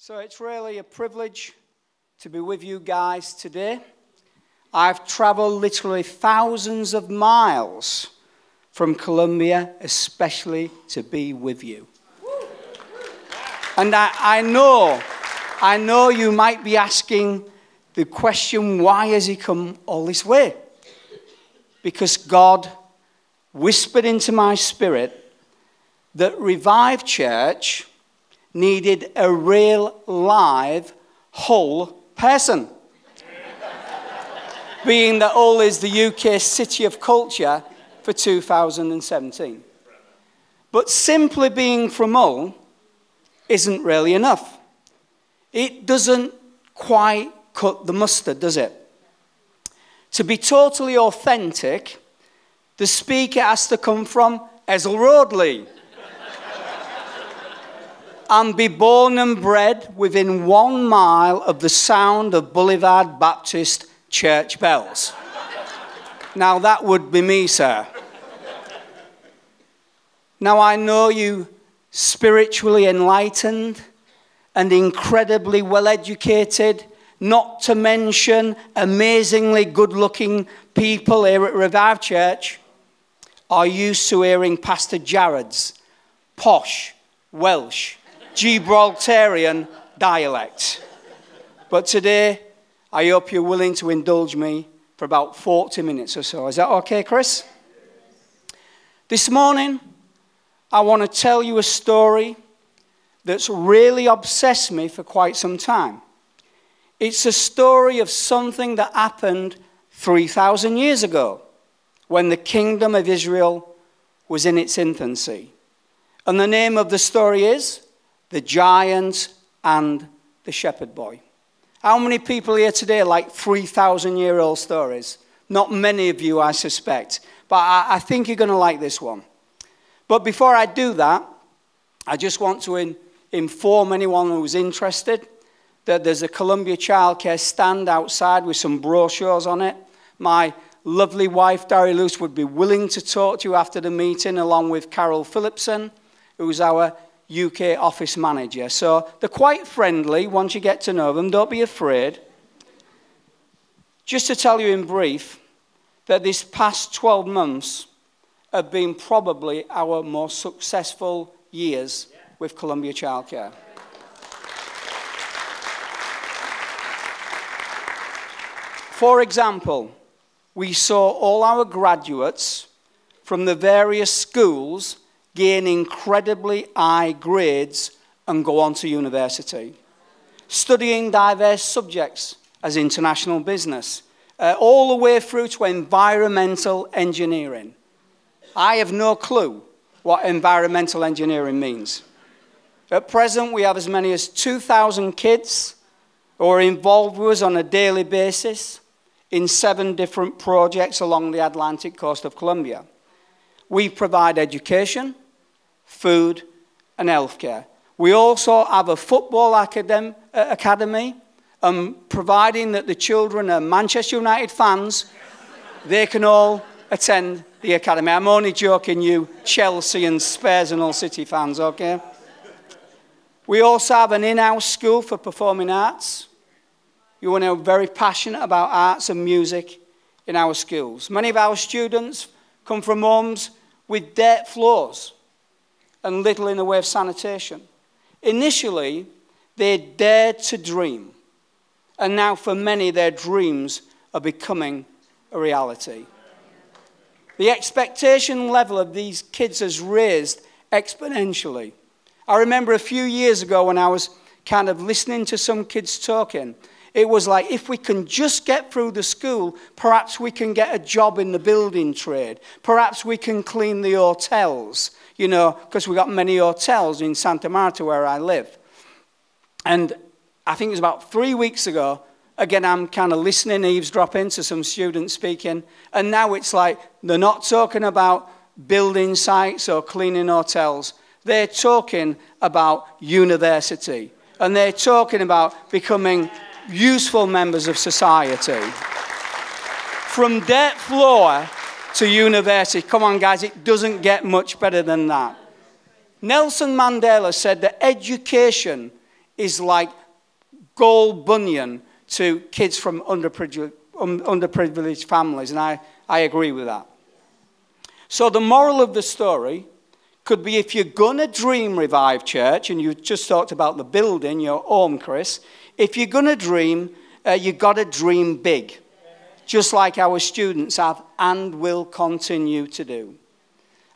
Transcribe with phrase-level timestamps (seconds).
[0.00, 1.54] So it's really a privilege
[2.20, 3.80] to be with you guys today.
[4.72, 8.06] I've traveled literally thousands of miles
[8.70, 11.88] from Colombia, especially to be with you.
[13.76, 15.02] And I, I know,
[15.60, 17.44] I know you might be asking
[17.94, 20.54] the question why has he come all this way?
[21.82, 22.70] Because God
[23.52, 25.34] whispered into my spirit
[26.14, 27.87] that Revive Church
[28.58, 30.92] needed a real, live,
[31.30, 32.68] whole person.
[34.86, 37.62] Being that Hull is the UK City of Culture
[38.02, 39.64] for 2017.
[40.70, 42.54] But simply being from Hull
[43.48, 44.58] isn't really enough.
[45.52, 46.34] It doesn't
[46.74, 48.72] quite cut the mustard, does it?
[50.12, 51.98] To be totally authentic,
[52.76, 55.66] the speaker has to come from Hessle Roadley
[58.28, 64.60] and be born and bred within one mile of the sound of Boulevard Baptist church
[64.60, 65.12] bells.
[66.34, 67.86] now, that would be me, sir.
[70.40, 71.48] Now, I know you
[71.90, 73.80] spiritually enlightened
[74.54, 76.84] and incredibly well educated,
[77.20, 82.60] not to mention amazingly good looking people here at Revive Church,
[83.50, 85.72] are used to hearing Pastor Jared's
[86.36, 86.94] posh
[87.32, 87.97] Welsh
[88.38, 89.66] Gibraltarian
[89.98, 90.80] dialect.
[91.68, 92.40] But today,
[92.92, 96.46] I hope you're willing to indulge me for about 40 minutes or so.
[96.46, 97.42] Is that okay, Chris?
[99.08, 99.80] This morning,
[100.70, 102.36] I want to tell you a story
[103.24, 106.00] that's really obsessed me for quite some time.
[107.00, 109.56] It's a story of something that happened
[109.90, 111.42] 3,000 years ago
[112.06, 113.74] when the kingdom of Israel
[114.28, 115.50] was in its infancy.
[116.24, 117.80] And the name of the story is
[118.30, 119.34] the giants,
[119.64, 120.06] and
[120.44, 121.20] the shepherd boy.
[121.82, 125.18] How many people here today like 3,000 year old stories?
[125.48, 129.00] Not many of you, I suspect, but I, I think you're going to like this
[129.00, 129.22] one.
[130.06, 131.26] But before I do that,
[132.06, 132.96] I just want to in,
[133.32, 135.26] inform anyone who's interested
[135.84, 139.76] that there's a Columbia childcare stand outside with some brochures on it.
[140.18, 140.52] My
[140.84, 144.70] lovely wife, Dari Luce, would be willing to talk to you after the meeting, along
[144.70, 145.90] with Carol Phillipson,
[146.36, 146.94] who's our
[147.30, 148.68] UK office manager.
[148.68, 151.30] So they're quite friendly once you get to know them.
[151.30, 152.20] Don't be afraid.
[154.04, 155.38] Just to tell you in brief
[156.06, 157.86] that this past 12 months
[158.52, 162.06] have been probably our most successful years
[162.38, 163.52] with Columbia Childcare.
[168.98, 169.94] For example,
[170.54, 172.66] we saw all our graduates
[173.22, 174.96] from the various schools
[175.38, 177.92] gain incredibly high grades,
[178.26, 179.72] and go on to university.
[180.48, 184.02] Studying diverse subjects as international business,
[184.38, 187.74] uh, all the way through to environmental engineering.
[188.56, 189.62] I have no clue
[190.02, 192.02] what environmental engineering means.
[192.90, 195.76] At present, we have as many as 2,000 kids
[196.38, 198.80] who are involved with us on a daily basis
[199.30, 202.84] in seven different projects along the Atlantic coast of Colombia.
[203.68, 205.14] We provide education,
[205.88, 206.42] food,
[206.98, 207.64] and healthcare.
[207.96, 211.16] We also have a football academ- uh, academy,
[211.62, 215.06] um, providing that the children are Manchester United fans,
[215.86, 218.12] they can all attend the academy.
[218.12, 222.00] I'm only joking, you Chelsea and Spurs and all City fans, okay?
[223.46, 226.28] We also have an in house school for performing arts.
[227.20, 229.80] You are now very passionate about arts and music
[230.26, 231.08] in our schools.
[231.08, 232.28] Many of our students
[232.64, 233.50] come from homes
[233.88, 235.14] with dirt floors
[236.04, 237.60] and little in the way of sanitation.
[238.22, 239.06] Initially,
[239.56, 241.10] they dared to dream,
[241.98, 243.82] and now for many, their dreams
[244.14, 244.84] are becoming
[245.32, 246.06] a reality.
[247.36, 250.40] The expectation level of these kids has raised
[250.72, 251.72] exponentially.
[252.26, 254.10] I remember a few years ago when I was
[254.44, 256.54] kind of listening to some kids talking,
[256.94, 260.74] it was like if we can just get through the school, perhaps we can get
[260.74, 262.40] a job in the building trade.
[262.62, 267.48] Perhaps we can clean the hotels you know, because we got many hotels in Santa
[267.48, 268.56] Marta where I live.
[269.66, 269.92] And
[270.46, 272.00] I think it was about three weeks ago,
[272.38, 275.64] again, I'm kind of listening, eavesdropping to some students speaking.
[275.92, 278.30] And now it's like they're not talking about
[278.66, 280.94] building sites or cleaning hotels.
[281.24, 284.12] They're talking about university.
[284.40, 286.30] And they're talking about becoming
[286.68, 288.60] useful members of society.
[290.06, 291.48] From dirt floor
[291.94, 292.86] to university.
[292.86, 295.36] Come on, guys, it doesn't get much better than that.
[296.20, 298.90] Nelson Mandela said that education
[299.36, 299.90] is like
[300.74, 306.86] gold bunion to kids from underprivileged, um, families, and I, I agree with that.
[308.08, 309.66] So, the moral of the story
[310.24, 313.84] could be if you're going to dream Revive Church, and you just talked about the
[313.84, 315.40] building, your home, Chris,
[315.76, 316.90] if you're going to dream,
[317.26, 318.78] uh, you've got to dream big,
[319.48, 323.14] just like our students have and will continue to do.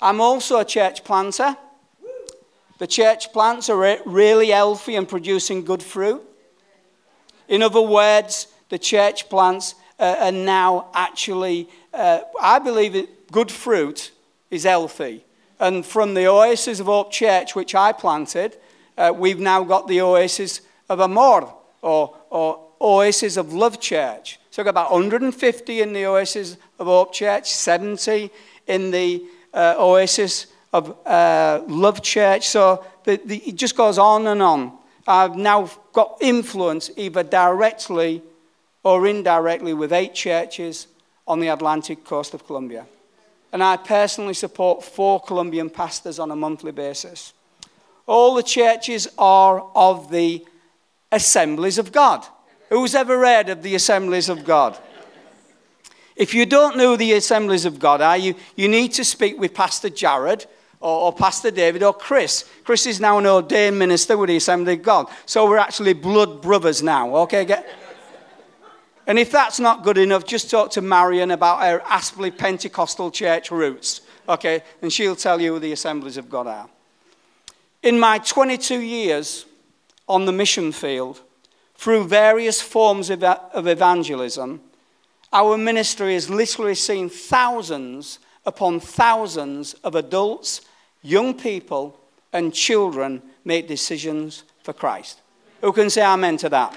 [0.01, 1.55] I'm also a church planter.
[2.79, 6.23] The church plants are really healthy and producing good fruit.
[7.49, 14.11] In other words, the church plants are now actually, uh, I believe it, good fruit
[14.51, 15.23] is healthy.
[15.61, 18.57] And from the Oasis of Hope Church, which I planted,
[18.97, 21.53] uh, we've now got the Oasis of Amor,
[21.83, 24.39] or, or Oasis of Love Church.
[24.53, 28.31] So we've got about 150 in the Oasis of Hope Church, 70
[28.67, 32.49] in the uh, Oasis of uh, Love Church.
[32.49, 34.77] So the, the, it just goes on and on.
[35.09, 38.21] I've now got influence either directly
[38.83, 40.87] or indirectly with eight churches
[41.27, 42.85] on the Atlantic coast of Colombia.
[43.55, 47.33] And I personally support four Colombian pastors on a monthly basis.
[48.07, 50.45] All the churches are of the
[51.11, 52.27] assemblies of God.
[52.73, 54.79] Who's ever read of the assemblies of God?
[56.17, 59.53] If you don't know the assemblies of God are, you, you need to speak with
[59.53, 60.47] Pastor Jared
[60.81, 62.49] or, or, Pastor David or Chris.
[62.65, 65.11] Chris is now an ordained minister with the Assembly of God.
[65.27, 67.45] So we're actually blood brothers now, okay?
[67.45, 67.69] Get...
[69.07, 73.51] And if that's not good enough, just talk to Marion about her Aspley Pentecostal church
[73.51, 74.63] roots, okay?
[74.81, 76.71] And she'll tell you who the Assemblies of God are.
[77.83, 79.45] In my 22 years
[80.09, 81.21] on the mission field,
[81.83, 84.61] through various forms of evangelism,
[85.33, 90.61] our ministry has literally seen thousands upon thousands of adults,
[91.03, 91.99] young people,
[92.33, 95.23] and children make decisions for Christ.
[95.61, 96.73] Who can say amen to that?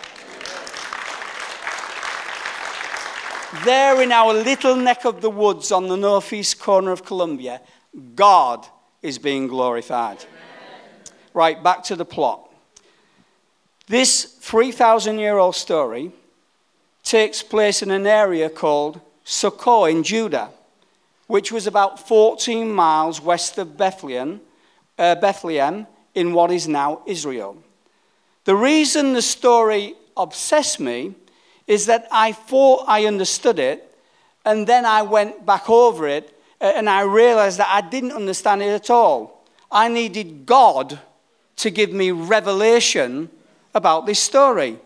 [3.63, 7.61] there in our little neck of the woods on the northeast corner of Colombia,
[8.15, 8.65] God
[9.03, 10.17] is being glorified.
[10.17, 11.13] Amen.
[11.33, 12.45] Right, back to the plot.
[13.87, 16.11] This 3,000 year old story
[17.03, 20.49] takes place in an area called Socoh in Judah,
[21.27, 24.41] which was about 14 miles west of Bethlehem,
[24.97, 25.85] uh, Bethlehem
[26.15, 27.57] in what is now Israel.
[28.45, 31.13] The reason the story obsessed me
[31.67, 33.95] is that I thought I understood it,
[34.45, 38.63] and then I went back over it, uh, and I realized that I didn't understand
[38.63, 39.45] it at all.
[39.71, 40.99] I needed God
[41.57, 43.29] to give me revelation
[43.75, 44.79] about this story.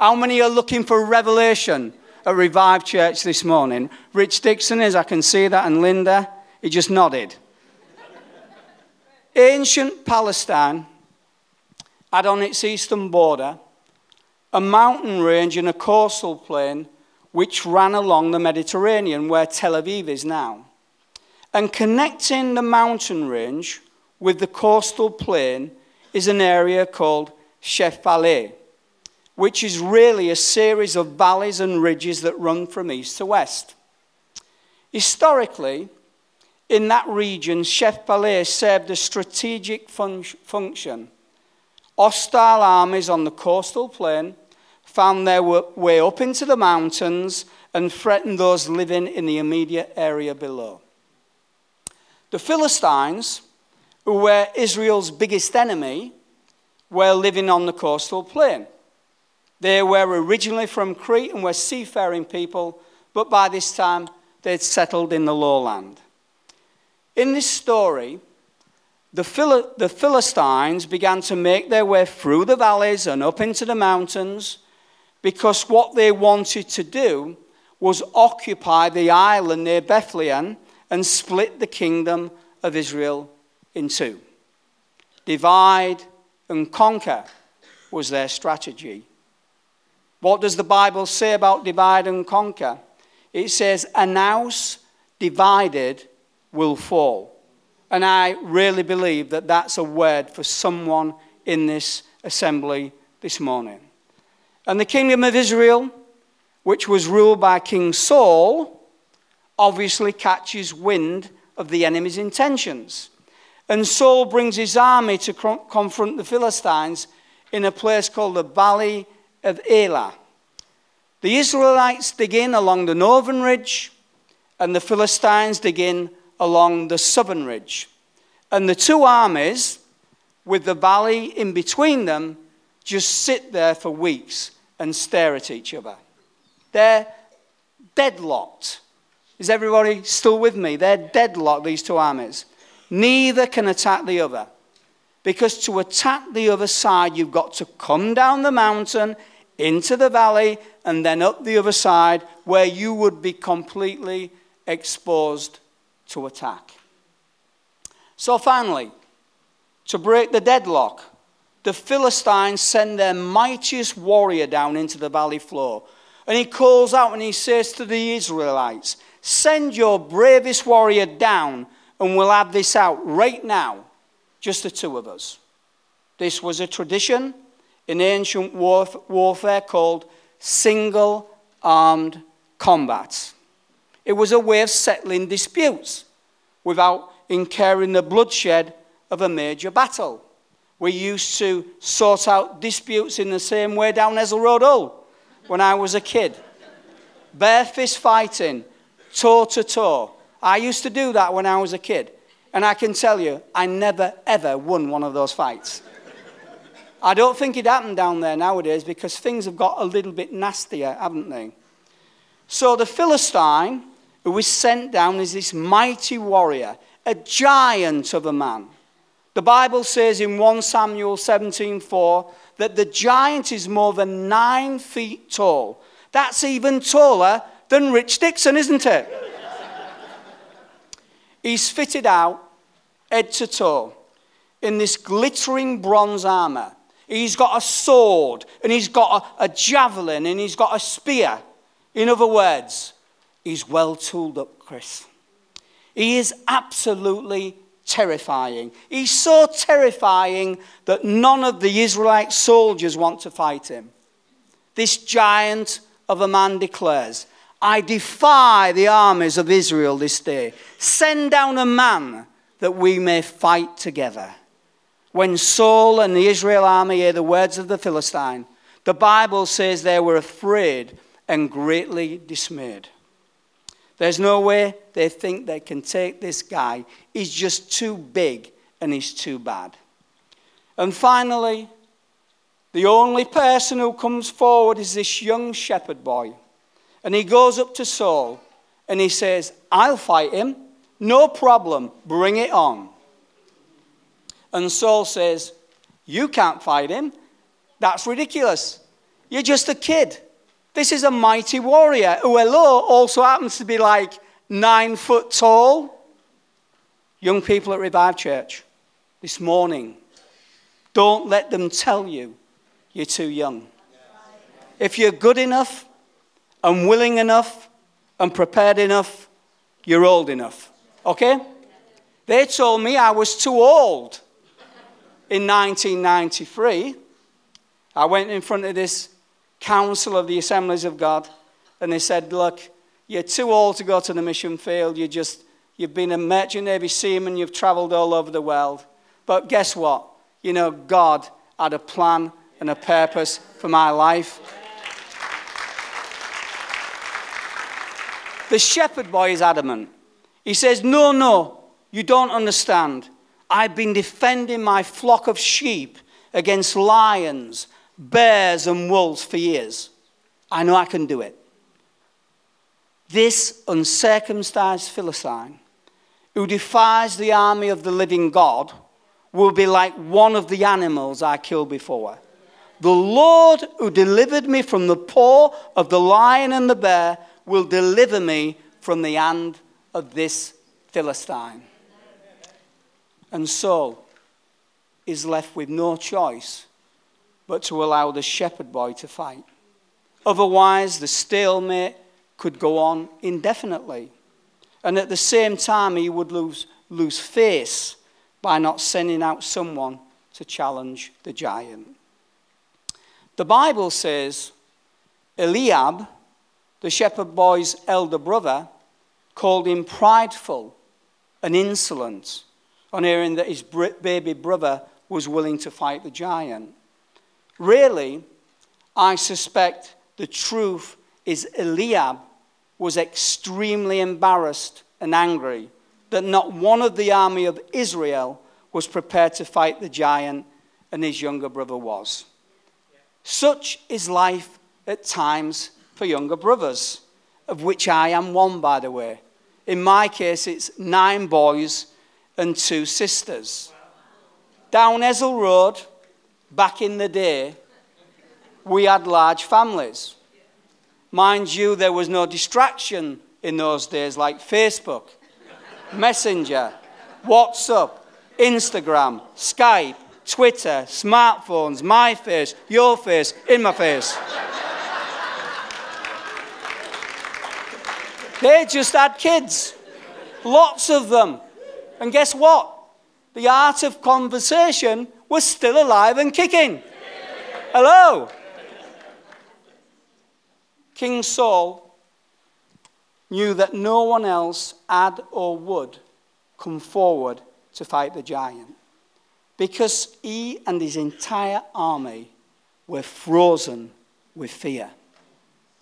[0.00, 1.92] How many are looking for revelation
[2.26, 3.90] at Revive Church this morning?
[4.14, 6.28] Rich Dixon is, I can see that, and Linda,
[6.60, 7.36] he just nodded.
[9.36, 10.86] Ancient Palestine
[12.12, 13.58] had on its eastern border
[14.52, 16.86] a mountain range and a coastal plain
[17.32, 20.66] which ran along the Mediterranean, where Tel Aviv is now.
[21.54, 23.80] And connecting the mountain range
[24.20, 25.70] with the coastal plain
[26.12, 28.52] is an area called Shephelah
[29.34, 33.74] which is really a series of valleys and ridges that run from east to west.
[34.92, 35.88] Historically,
[36.68, 41.08] in that region, Shephelah served a strategic fun- function.
[41.98, 44.34] Hostile armies on the coastal plain
[44.82, 50.34] found their way up into the mountains and threatened those living in the immediate area
[50.34, 50.80] below.
[52.30, 53.42] The Philistines,
[54.04, 56.12] who were Israel's biggest enemy,
[56.92, 58.66] were living on the coastal plain.
[59.60, 62.80] They were originally from Crete and were seafaring people,
[63.14, 64.08] but by this time
[64.42, 66.00] they'd settled in the lowland.
[67.16, 68.20] In this story,
[69.12, 73.64] the, Phil- the Philistines began to make their way through the valleys and up into
[73.64, 74.58] the mountains
[75.22, 77.36] because what they wanted to do
[77.78, 80.56] was occupy the island near Bethlehem
[80.90, 82.30] and split the kingdom
[82.62, 83.30] of Israel
[83.74, 84.20] in two.
[85.24, 86.02] Divide
[86.48, 87.24] and conquer
[87.90, 89.04] was their strategy.
[90.20, 92.78] What does the Bible say about divide and conquer?
[93.32, 94.78] It says, "A house
[95.18, 96.08] divided
[96.52, 97.32] will fall.
[97.90, 101.14] And I really believe that that's a word for someone
[101.46, 103.80] in this assembly this morning.
[104.66, 105.90] And the kingdom of Israel,
[106.64, 108.80] which was ruled by King Saul,
[109.58, 113.10] obviously catches wind of the enemy's intentions.
[113.72, 117.06] And Saul brings his army to confront the Philistines
[117.52, 119.06] in a place called the Valley
[119.42, 120.12] of Elah.
[121.22, 123.90] The Israelites dig in along the northern ridge,
[124.60, 127.88] and the Philistines dig in along the southern ridge.
[128.50, 129.78] And the two armies,
[130.44, 132.36] with the valley in between them,
[132.84, 135.96] just sit there for weeks and stare at each other.
[136.72, 137.06] They're
[137.94, 138.82] deadlocked.
[139.38, 140.76] Is everybody still with me?
[140.76, 142.44] They're deadlocked, these two armies.
[142.92, 144.46] Neither can attack the other.
[145.22, 149.16] Because to attack the other side, you've got to come down the mountain
[149.56, 154.30] into the valley and then up the other side where you would be completely
[154.66, 155.58] exposed
[156.08, 156.72] to attack.
[158.16, 158.90] So, finally,
[159.86, 161.02] to break the deadlock,
[161.62, 165.82] the Philistines send their mightiest warrior down into the valley floor.
[166.26, 171.68] And he calls out and he says to the Israelites, Send your bravest warrior down
[172.02, 173.84] and we'll have this out right now,
[174.40, 175.38] just the two of us.
[176.18, 177.32] This was a tradition
[177.86, 180.06] in ancient warfare called
[180.40, 181.30] single
[181.62, 182.20] armed
[182.58, 183.32] combat.
[184.04, 186.04] It was a way of settling disputes
[186.64, 188.74] without incurring the bloodshed
[189.08, 190.24] of a major battle.
[190.80, 195.06] We used to sort out disputes in the same way down Hessle Road Hull
[195.46, 196.34] when I was a kid.
[197.32, 198.64] Bare fist fighting,
[199.14, 200.10] toe to toe.
[200.42, 202.10] I used to do that when I was a kid.
[202.52, 205.82] And I can tell you, I never, ever won one of those fights.
[207.02, 210.32] I don't think it happened down there nowadays because things have got a little bit
[210.32, 211.52] nastier, haven't they?
[212.46, 213.82] So the Philistine,
[214.22, 218.68] who was sent down, is this mighty warrior, a giant of a man.
[219.34, 225.30] The Bible says in 1 Samuel 17:4 that the giant is more than nine feet
[225.30, 225.82] tall.
[226.12, 229.31] That's even taller than Rich Dixon, isn't it?
[231.42, 232.42] He's fitted out
[233.10, 233.94] head to toe
[234.62, 236.72] in this glittering bronze armor.
[237.06, 241.38] He's got a sword and he's got a, a javelin and he's got a spear.
[241.94, 242.94] In other words,
[243.44, 245.04] he's well tooled up, Chris.
[245.94, 248.72] He is absolutely terrifying.
[248.88, 253.90] He's so terrifying that none of the Israelite soldiers want to fight him.
[254.74, 257.26] This giant of a man declares,
[257.62, 260.52] I defy the armies of Israel this day.
[260.78, 262.26] Send down a man
[262.58, 264.34] that we may fight together.
[265.12, 268.46] When Saul and the Israel army hear the words of the Philistine,
[268.82, 272.88] the Bible says they were afraid and greatly dismayed.
[273.98, 276.84] There's no way they think they can take this guy.
[277.14, 278.50] He's just too big
[278.80, 279.76] and he's too bad.
[280.76, 281.68] And finally,
[282.72, 286.32] the only person who comes forward is this young shepherd boy.
[287.04, 288.40] And he goes up to Saul
[288.88, 290.56] and he says, I'll fight him.
[291.00, 291.90] No problem.
[292.06, 292.88] Bring it on.
[294.52, 295.52] And Saul says,
[296.04, 297.12] You can't fight him.
[297.80, 298.78] That's ridiculous.
[299.28, 300.18] You're just a kid.
[300.74, 304.12] This is a mighty warrior who, hello, also happens to be like
[304.48, 305.98] nine foot tall.
[307.20, 308.62] Young people at Revive Church
[309.20, 309.96] this morning,
[310.92, 312.34] don't let them tell you
[312.92, 313.66] you're too young.
[314.78, 315.86] If you're good enough
[316.62, 317.68] and willing enough
[318.18, 319.28] and prepared enough,
[319.84, 320.70] you're old enough.
[321.04, 321.38] Okay?
[322.26, 324.20] They told me I was too old
[325.28, 326.94] in 1993.
[327.94, 329.08] I went in front of this
[329.60, 331.28] council of the Assemblies of God,
[331.80, 332.60] and they said, Look,
[333.06, 334.96] you're too old to go to the mission field.
[334.96, 335.42] You just,
[335.76, 338.84] you've been a merchant Navy seaman, you've traveled all over the world.
[339.26, 340.06] But guess what?
[340.42, 341.28] You know, God
[341.58, 344.40] had a plan and a purpose for my life.
[348.52, 349.88] The shepherd boy is adamant.
[350.44, 353.08] He says, No, no, you don't understand.
[353.48, 355.96] I've been defending my flock of sheep
[356.34, 357.66] against lions
[357.96, 359.88] bears and wolves for years.
[360.50, 361.34] I know I can do it.
[363.08, 365.58] This uncircumcised Philistine,
[366.34, 368.70] who defies the army of the living God,
[369.32, 372.18] will be like one of the animals I killed before.
[372.82, 377.16] The Lord who delivered me from the paw of the lion and the bear
[377.46, 379.58] will deliver me from the hand
[379.94, 380.54] of this
[380.88, 381.62] Philistine.
[383.30, 384.04] And Saul
[385.06, 386.66] is left with no choice
[387.46, 389.44] but to allow the shepherd boy to fight.
[390.24, 391.96] Otherwise, the stalemate
[392.36, 394.10] could go on indefinitely.
[394.84, 397.96] And at the same time, he would lose, lose face
[398.40, 399.98] by not sending out someone
[400.34, 401.88] to challenge the giant.
[403.36, 404.52] The Bible says
[405.38, 406.06] Eliab,
[406.82, 408.68] the shepherd boy's elder brother,
[409.34, 410.76] called him prideful
[411.42, 412.44] and insolent
[412.92, 416.70] on hearing that his baby brother was willing to fight the giant.
[417.58, 418.22] Really,
[418.94, 422.18] I suspect the truth is Eliab
[422.78, 425.70] was extremely embarrassed and angry
[426.10, 430.44] that not one of the army of Israel was prepared to fight the giant
[430.90, 432.24] and his younger brother was.
[433.22, 435.70] Such is life at times
[436.02, 437.00] for younger brothers,
[437.46, 439.20] of which I am one, by the way.
[439.68, 441.86] In my case, it's nine boys
[442.36, 443.72] and two sisters.
[444.72, 445.80] Down Hessle Road,
[446.50, 447.54] back in the day,
[448.64, 450.16] we had large families.
[451.12, 455.04] Mind you, there was no distraction in those days like Facebook,
[455.92, 456.72] Messenger,
[457.24, 457.92] WhatsApp,
[458.40, 459.94] Instagram, Skype,
[460.26, 464.18] Twitter, smartphones, my face, your face, in my face.
[468.42, 469.74] They just had kids,
[470.44, 471.40] lots of them.
[472.00, 472.76] And guess what?
[473.34, 476.82] The art of conversation was still alive and kicking.
[477.72, 478.28] Hello?
[480.94, 481.96] King Saul
[483.30, 485.98] knew that no one else had or would
[486.58, 487.40] come forward
[487.74, 488.74] to fight the giant
[489.56, 492.30] because he and his entire army
[492.86, 493.90] were frozen
[494.34, 494.90] with fear.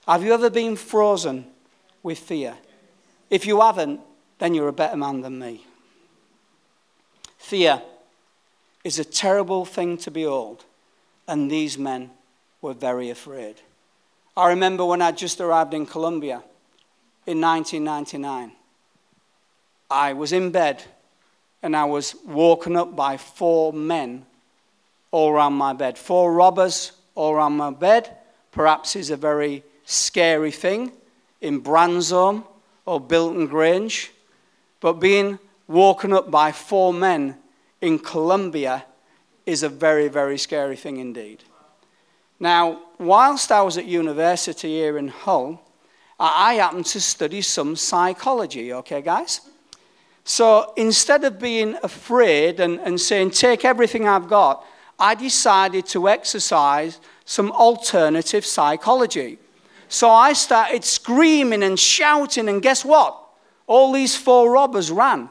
[0.07, 1.47] Have you ever been frozen
[2.03, 2.57] with fear?
[3.29, 4.01] If you haven't,
[4.39, 5.65] then you're a better man than me.
[7.39, 7.83] Fear
[8.85, 10.65] is a terrible thing to behold,
[11.29, 12.11] and these men
[12.63, 13.57] were very afraid.
[14.37, 16.43] I remember when I just arrived in Colombia
[17.27, 18.53] in 1999.
[19.91, 20.85] I was in bed
[21.63, 24.25] and I was woken up by four men
[25.11, 25.99] all around my bed.
[25.99, 28.17] Four robbers all around my bed.
[28.53, 30.93] Perhaps is a very scary thing
[31.41, 32.45] in Bransholme
[32.87, 34.11] or Bilton Grange.
[34.81, 37.37] But being woken up by four men
[37.81, 38.85] in Colombia
[39.47, 41.45] is a very, very scary thing indeed.
[42.39, 45.63] Now, whilst I was at university here in Hull,
[46.19, 49.41] I happened to study some psychology, okay, guys?
[50.25, 54.65] So instead of being afraid and, and saying, take everything I've got,
[54.99, 59.39] I decided to exercise some alternative psychology.
[59.91, 63.21] So I started screaming and shouting, and guess what?
[63.67, 65.29] All these four robbers ran.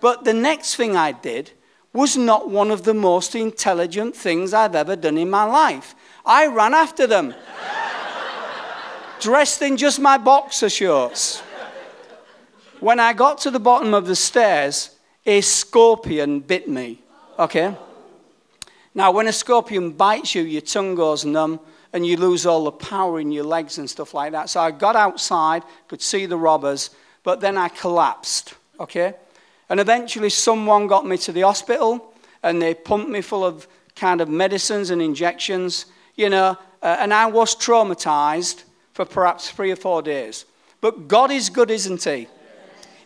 [0.00, 1.50] But the next thing I did
[1.92, 5.96] was not one of the most intelligent things I've ever done in my life.
[6.24, 7.34] I ran after them,
[9.18, 11.40] dressed in just my boxer shorts.
[12.78, 17.02] When I got to the bottom of the stairs, a scorpion bit me.
[17.40, 17.76] Okay?
[18.94, 21.58] Now, when a scorpion bites you, your tongue goes numb
[21.92, 24.48] and you lose all the power in your legs and stuff like that.
[24.48, 26.90] So I got outside, could see the robbers,
[27.22, 28.54] but then I collapsed.
[28.78, 29.14] Okay?
[29.68, 34.20] And eventually, someone got me to the hospital and they pumped me full of kind
[34.20, 39.76] of medicines and injections, you know, uh, and I was traumatized for perhaps three or
[39.76, 40.46] four days.
[40.80, 42.26] But God is good, isn't He?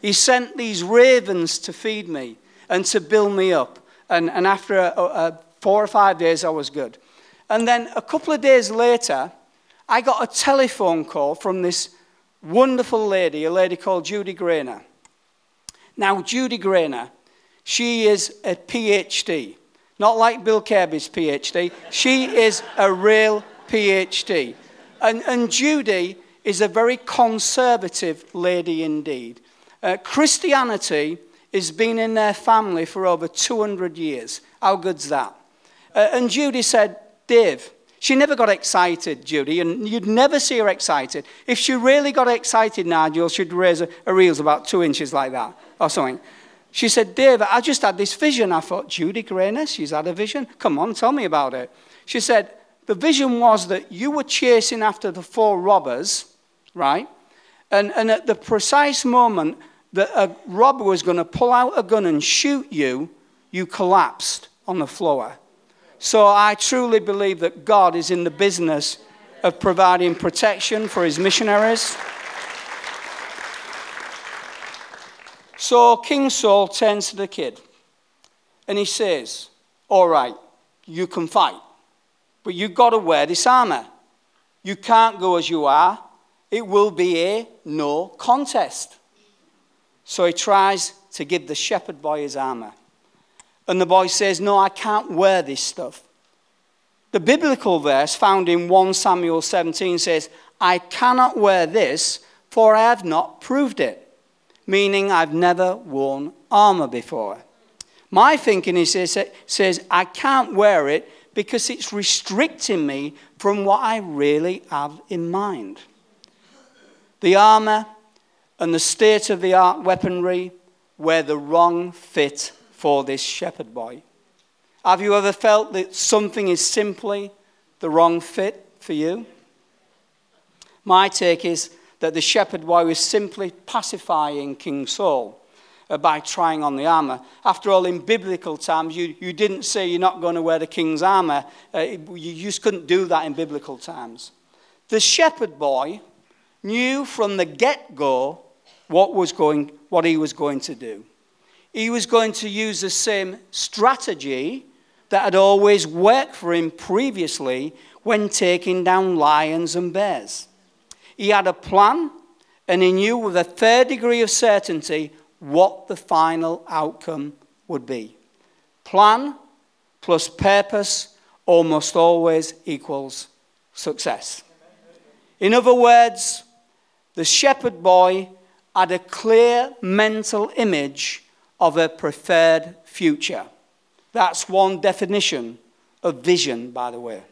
[0.00, 2.36] He sent these ravens to feed me
[2.68, 3.78] and to build me up.
[4.08, 6.98] And, and after a, a, four or five days, I was good.
[7.48, 9.30] And then a couple of days later,
[9.88, 11.90] I got a telephone call from this
[12.42, 14.82] wonderful lady, a lady called Judy Grainer.
[15.96, 17.10] Now, Judy Grainer,
[17.62, 19.56] she is a PhD,
[19.98, 21.70] not like Bill Kirby's PhD.
[21.90, 24.54] She is a real PhD.
[25.00, 29.40] And, and Judy is a very conservative lady indeed.
[29.82, 31.18] Uh, Christianity
[31.52, 34.40] has been in their family for over 200 years.
[34.60, 35.34] How good's that?
[35.94, 36.96] Uh, and Judy said,
[37.26, 41.24] Dave, she never got excited, Judy, and you'd never see her excited.
[41.46, 45.58] If she really got excited, Nigel, she'd raise her, heels about two inches like that
[45.80, 46.20] or something.
[46.70, 48.52] She said, Dave, I just had this vision.
[48.52, 50.46] I thought, Judy Grainer, she's had a vision?
[50.58, 51.70] Come on, tell me about it.
[52.04, 52.50] She said,
[52.86, 56.26] the vision was that you were chasing after the four robbers,
[56.74, 57.08] right?
[57.70, 59.56] And, and at the precise moment
[59.94, 63.08] that a robber was going to pull out a gun and shoot you,
[63.50, 65.38] you collapsed on the floor.
[66.04, 68.98] So I truly believe that God is in the business
[69.42, 71.96] of providing protection for his missionaries.
[75.56, 77.58] So King Saul turns to the kid
[78.68, 79.48] and he says,
[79.88, 80.34] All right,
[80.84, 81.58] you can fight,
[82.42, 83.86] but you've got to wear this armor.
[84.62, 85.98] You can't go as you are.
[86.50, 88.98] It will be a no contest.
[90.04, 92.74] So he tries to give the shepherd boy his armor.
[93.66, 96.02] And the boy says, No, I can't wear this stuff.
[97.12, 100.28] The biblical verse found in 1 Samuel 17 says,
[100.60, 104.00] I cannot wear this, for I have not proved it.
[104.66, 107.38] Meaning, I've never worn armor before.
[108.10, 113.80] My thinking is, it says, I can't wear it because it's restricting me from what
[113.82, 115.80] I really have in mind.
[117.20, 117.86] The armor
[118.58, 120.52] and the state of the art weaponry
[120.96, 122.52] wear the wrong fit
[122.84, 124.02] for this shepherd boy.
[124.84, 127.30] Have you ever felt that something is simply
[127.80, 129.24] the wrong fit for you?
[130.84, 131.70] My take is
[132.00, 135.40] that the shepherd boy was simply pacifying King Saul
[135.88, 137.22] uh, by trying on the armor.
[137.42, 140.66] After all, in biblical times, you, you didn't say you're not going to wear the
[140.66, 141.46] king's armor.
[141.72, 141.78] Uh,
[142.12, 144.30] you just couldn't do that in biblical times.
[144.88, 146.02] The shepherd boy
[146.62, 148.42] knew from the get go
[148.88, 151.06] what, was going, what he was going to do.
[151.74, 154.64] He was going to use the same strategy
[155.08, 160.46] that had always worked for him previously when taking down lions and bears.
[161.16, 162.12] He had a plan,
[162.68, 167.32] and he knew with a fair degree of certainty what the final outcome
[167.66, 168.16] would be.
[168.84, 169.34] Plan
[170.00, 173.26] plus purpose almost always equals
[173.72, 174.44] success.
[175.40, 176.44] In other words,
[177.14, 178.28] the shepherd boy
[178.76, 181.23] had a clear mental image
[181.60, 183.44] of a preferred future.
[184.12, 185.58] That's one definition
[186.02, 187.22] of vision, by the way.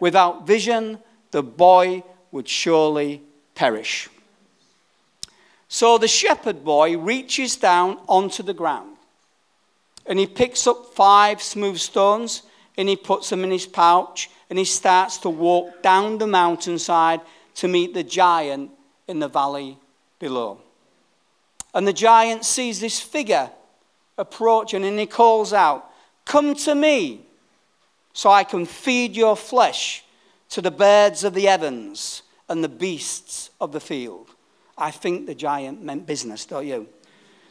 [0.00, 0.98] Without vision,
[1.30, 3.22] the boy would surely
[3.54, 4.08] perish.
[5.68, 8.96] So the shepherd boy reaches down onto the ground
[10.06, 12.42] and he picks up five smooth stones
[12.76, 17.20] and he puts them in his pouch and he starts to walk down the mountainside
[17.56, 18.70] to meet the giant
[19.08, 19.78] in the valley
[20.18, 20.58] below.
[21.74, 23.50] And the giant sees this figure
[24.16, 25.90] approaching and he calls out,
[26.24, 27.26] Come to me
[28.12, 30.04] so I can feed your flesh
[30.50, 34.30] to the birds of the heavens and the beasts of the field.
[34.78, 36.88] I think the giant meant business, don't you?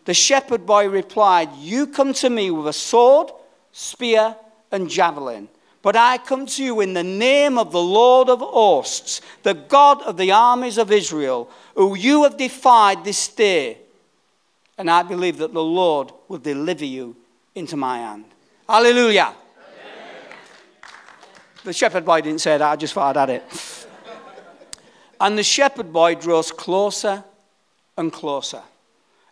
[0.06, 3.30] The shepherd boy replied, You come to me with a sword,
[3.72, 4.36] spear,
[4.72, 5.50] and javelin.
[5.82, 10.02] But I come to you in the name of the Lord of hosts, the God
[10.04, 13.80] of the armies of Israel, who you have defied this day.
[14.78, 17.16] And I believe that the Lord will deliver you
[17.56, 18.26] into my hand.
[18.68, 19.34] Hallelujah.
[19.34, 20.38] Amen.
[21.64, 23.88] The shepherd boy didn't say that, I just thought I'd add it.
[25.20, 27.24] and the shepherd boy draws closer
[27.98, 28.64] and closer.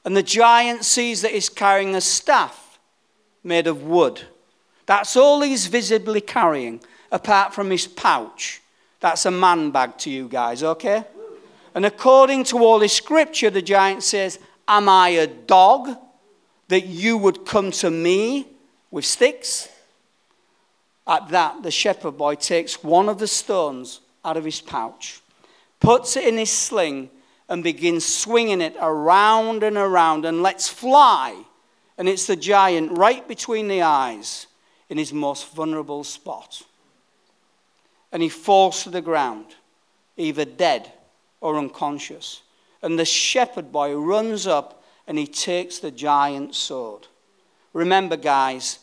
[0.05, 2.79] And the giant sees that he's carrying a staff
[3.43, 4.21] made of wood.
[4.85, 8.61] That's all he's visibly carrying, apart from his pouch.
[8.99, 11.03] That's a man bag to you guys, okay?
[11.73, 14.39] And according to all this scripture, the giant says,
[14.71, 15.97] Am I a dog
[16.69, 18.47] that you would come to me
[18.89, 19.67] with sticks?
[21.05, 25.19] At that, the shepherd boy takes one of the stones out of his pouch,
[25.81, 27.09] puts it in his sling,
[27.49, 31.35] and begins swinging it around and around and lets fly.
[31.97, 34.47] And it's the giant right between the eyes
[34.87, 36.61] in his most vulnerable spot.
[38.13, 39.47] And he falls to the ground,
[40.15, 40.93] either dead
[41.41, 42.41] or unconscious.
[42.81, 47.07] And the shepherd boy runs up and he takes the giant's sword.
[47.73, 48.79] Remember, guys,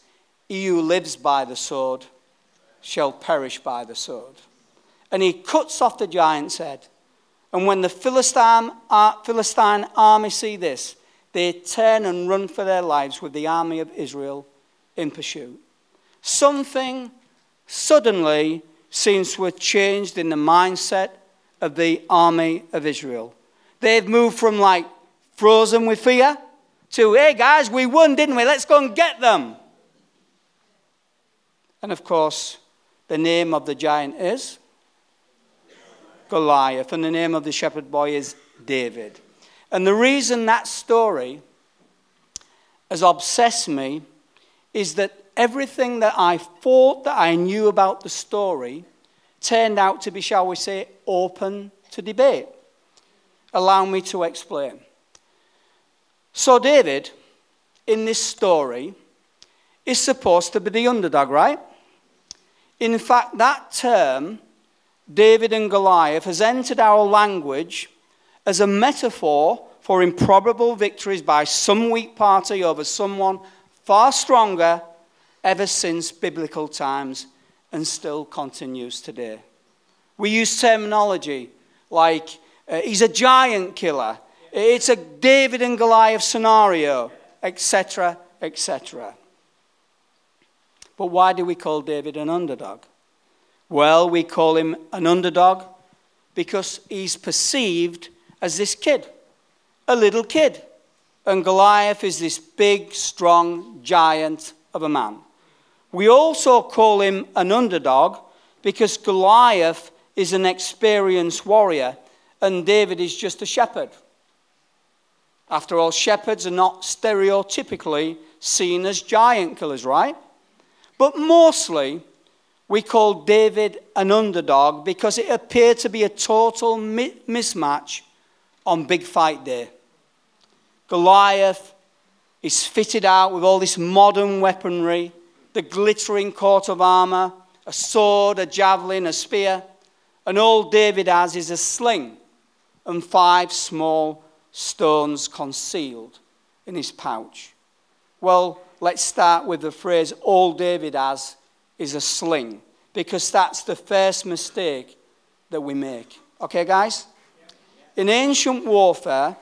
[0.48, 2.06] he who lives by the sword
[2.80, 4.34] shall perish by the sword.
[5.10, 6.86] And he cuts off the giant's head.
[7.52, 10.96] And when the Philistine, uh, Philistine army see this,
[11.32, 14.46] they turn and run for their lives with the army of Israel
[14.96, 15.60] in pursuit
[16.28, 17.10] something
[17.66, 21.10] suddenly seems to have changed in the mindset
[21.60, 23.34] of the army of Israel.
[23.80, 24.86] They've moved from like
[25.36, 26.36] frozen with fear
[26.90, 28.44] to, hey guys, we won, didn't we?
[28.44, 29.56] Let's go and get them.
[31.82, 32.58] And of course,
[33.06, 34.58] the name of the giant is
[36.28, 38.34] Goliath, and the name of the shepherd boy is
[38.66, 39.20] David.
[39.70, 41.40] And the reason that story
[42.90, 44.02] has obsessed me
[44.74, 48.84] is that everything that I thought that I knew about the story
[49.40, 52.48] turned out to be, shall we say, open to debate.
[53.52, 54.80] Allow me to explain.
[56.32, 57.10] So, David,
[57.86, 58.94] in this story,
[59.84, 61.58] is supposed to be the underdog, right?
[62.78, 64.38] In fact, that term,
[65.12, 67.88] David and Goliath, has entered our language
[68.44, 73.40] as a metaphor for improbable victories by some weak party over someone
[73.84, 74.82] far stronger
[75.42, 77.26] ever since biblical times
[77.72, 79.38] and still continues today.
[80.18, 81.50] We use terminology
[81.90, 84.18] like uh, he's a giant killer,
[84.52, 89.14] it's a David and Goliath scenario, etc., etc.
[90.96, 92.82] But why do we call David an underdog?
[93.68, 95.64] Well, we call him an underdog
[96.34, 98.08] because he's perceived
[98.40, 99.06] as this kid,
[99.86, 100.62] a little kid.
[101.26, 105.18] And Goliath is this big, strong giant of a man.
[105.92, 108.18] We also call him an underdog
[108.62, 111.96] because Goliath is an experienced warrior
[112.40, 113.90] and David is just a shepherd.
[115.50, 120.16] After all, shepherds are not stereotypically seen as giant killers, right?
[120.98, 122.02] But mostly,
[122.68, 128.02] we called David an underdog because it appeared to be a total mi- mismatch
[128.66, 129.70] on Big Fight Day.
[130.88, 131.74] Goliath
[132.42, 135.12] is fitted out with all this modern weaponry,
[135.54, 137.32] the glittering coat of armor,
[137.66, 139.62] a sword, a javelin, a spear,
[140.26, 142.17] and all David has is a sling
[142.88, 146.18] and five small stones concealed
[146.66, 147.52] in his pouch.
[148.20, 151.36] Well, let's start with the phrase all David has
[151.78, 152.60] is a sling,
[152.92, 154.98] because that's the first mistake
[155.50, 156.18] that we make.
[156.40, 157.06] Okay, guys?
[157.96, 159.36] In ancient warfare,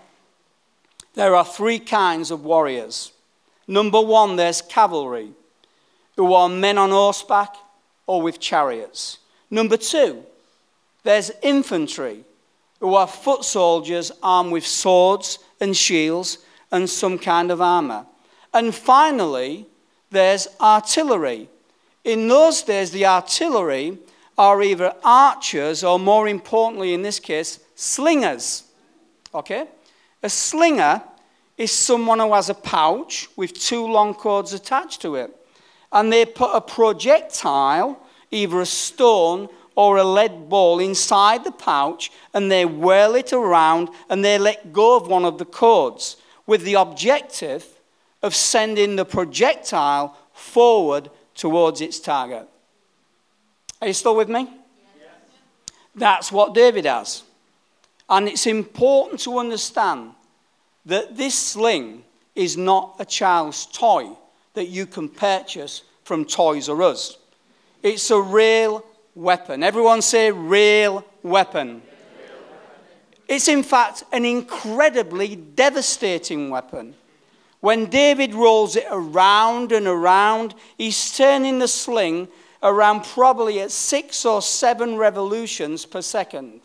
[1.15, 3.13] there are three kinds of warriors.
[3.67, 5.31] Number one, there's cavalry,
[6.17, 7.55] who are men on horseback
[8.07, 9.19] or with chariots.
[9.51, 10.25] Number two,
[11.05, 12.25] there's infantry,
[12.81, 16.39] who are foot soldiers armed with swords and shields
[16.71, 18.07] and some kind of armor.
[18.53, 19.67] And finally,
[20.11, 21.49] there's artillery,
[22.07, 23.99] in those days, the artillery
[24.39, 28.63] are either archers or, more importantly, in this case, slingers.
[29.35, 29.67] Okay?
[30.23, 31.03] A slinger
[31.59, 35.35] is someone who has a pouch with two long cords attached to it.
[35.91, 37.99] And they put a projectile,
[38.31, 43.89] either a stone or a lead ball, inside the pouch and they whirl it around
[44.09, 47.65] and they let go of one of the cords with the objective
[48.23, 52.49] of sending the projectile forward towards its target.
[53.81, 54.49] Are you still with me?
[54.99, 55.11] Yes.
[55.95, 57.23] That's what David has.
[58.09, 60.13] And it's important to understand
[60.87, 64.17] that this sling is not a child's toy
[64.55, 67.19] that you can purchase from Toys R Us.
[67.83, 68.85] It's a real
[69.17, 69.65] weapon.
[69.65, 71.83] Everyone say real weapon.
[73.27, 76.95] It's in fact an incredibly devastating weapon.
[77.61, 82.29] When David rolls it around and around, he's turning the sling
[82.63, 86.61] around probably at six or seven revolutions per second.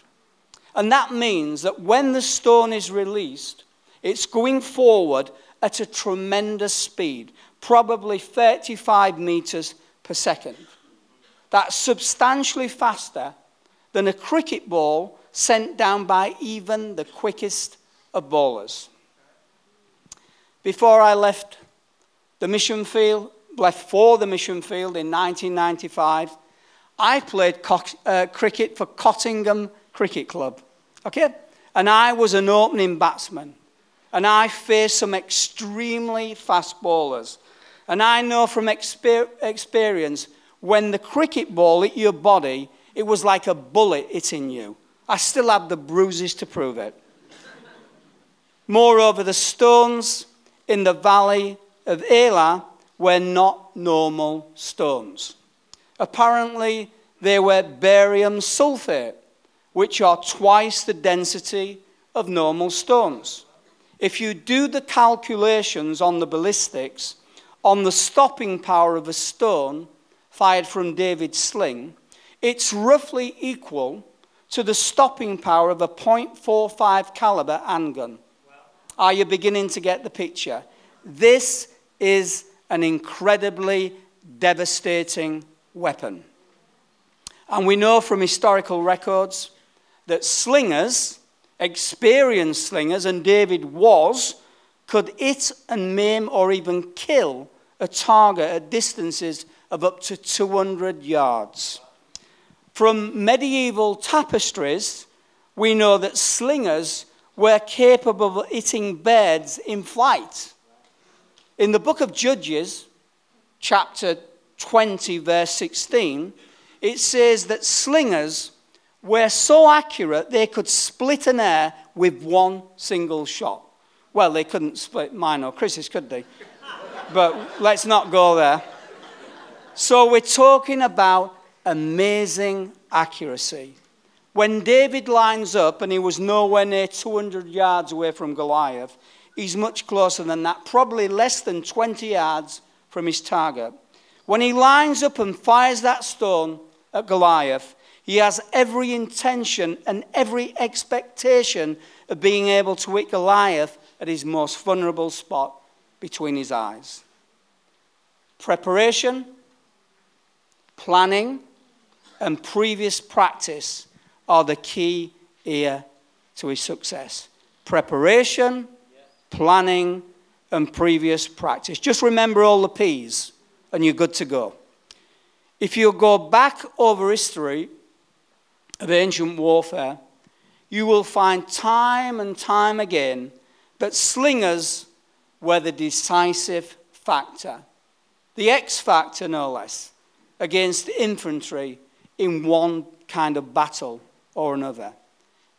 [0.75, 3.63] And that means that when the stone is released,
[4.03, 10.57] it's going forward at a tremendous speed, probably 35 meters per second.
[11.51, 13.33] That's substantially faster
[13.93, 17.77] than a cricket ball sent down by even the quickest
[18.13, 18.89] of bowlers.
[20.63, 21.57] Before I left
[22.39, 26.31] the mission field, left for the mission field in 1995,
[26.97, 30.61] I played co- uh, cricket for Cottingham Cricket Club.
[31.05, 31.33] Okay?
[31.75, 33.55] And I was an opening batsman.
[34.13, 37.39] And I faced some extremely fast bowlers.
[37.87, 40.27] And I know from exper- experience
[40.62, 44.78] when the cricket ball hit your body, it was like a bullet hitting you.
[45.10, 46.95] I still have the bruises to prove it.
[48.67, 50.28] Moreover, the stones
[50.67, 52.63] in the valley of Elah
[52.97, 55.36] were not normal stones.
[56.00, 59.15] Apparently, they were barium sulfate,
[59.74, 61.80] which are twice the density
[62.15, 63.45] of normal stones.
[64.00, 67.15] If you do the calculations on the ballistics,
[67.63, 69.88] on the stopping power of a stone
[70.31, 71.93] fired from David's sling,
[72.41, 74.03] it's roughly equal
[74.49, 78.17] to the stopping power of a .45 caliber handgun.
[78.97, 80.63] Are you beginning to get the picture?
[81.05, 81.67] This
[81.99, 83.93] is an incredibly
[84.39, 86.23] devastating weapon.
[87.49, 89.51] And we know from historical records
[90.07, 91.19] that slingers,
[91.59, 94.35] experienced slingers, and David was,
[94.87, 101.01] could hit and maim or even kill a target at distances of up to 200
[101.01, 101.79] yards.
[102.73, 105.07] From medieval tapestries,
[105.55, 107.05] we know that slingers
[107.36, 110.53] were capable of hitting birds in flight.
[111.57, 112.86] In the book of Judges,
[113.60, 114.17] chapter
[114.57, 116.34] 20, verse 16,
[116.81, 118.51] it says that slingers
[119.01, 123.63] were so accurate they could split an air with one single shot.
[124.13, 126.25] Well, they couldn't split mine or Chris's, could they?
[127.13, 128.62] but let's not go there.
[129.73, 133.75] So we're talking about amazing accuracy.
[134.34, 138.97] When David lines up and he was nowhere near 200 yards away from Goliath,
[139.36, 143.73] he's much closer than that, probably less than 20 yards from his target.
[144.25, 146.60] When he lines up and fires that stone
[146.93, 151.77] at Goliath, he has every intention and every expectation
[152.10, 155.55] of being able to hit Goliath at his most vulnerable spot
[156.01, 157.03] between his eyes.
[158.38, 159.25] Preparation,
[160.75, 161.39] planning,
[162.19, 163.88] and previous practice
[164.27, 165.84] are the key here
[166.36, 167.29] to his success.
[167.65, 168.67] Preparation,
[169.29, 170.03] planning,
[170.51, 171.79] and previous practice.
[171.79, 173.31] Just remember all the P's,
[173.71, 174.53] and you're good to go.
[175.60, 177.69] If you go back over history
[178.79, 179.99] of ancient warfare,
[180.69, 183.31] you will find time and time again
[183.79, 184.88] that slingers
[185.39, 187.62] were the decisive factor,
[188.36, 189.90] the X factor, no less,
[190.41, 191.80] against infantry
[192.17, 194.01] in one kind of battle
[194.36, 194.91] or another.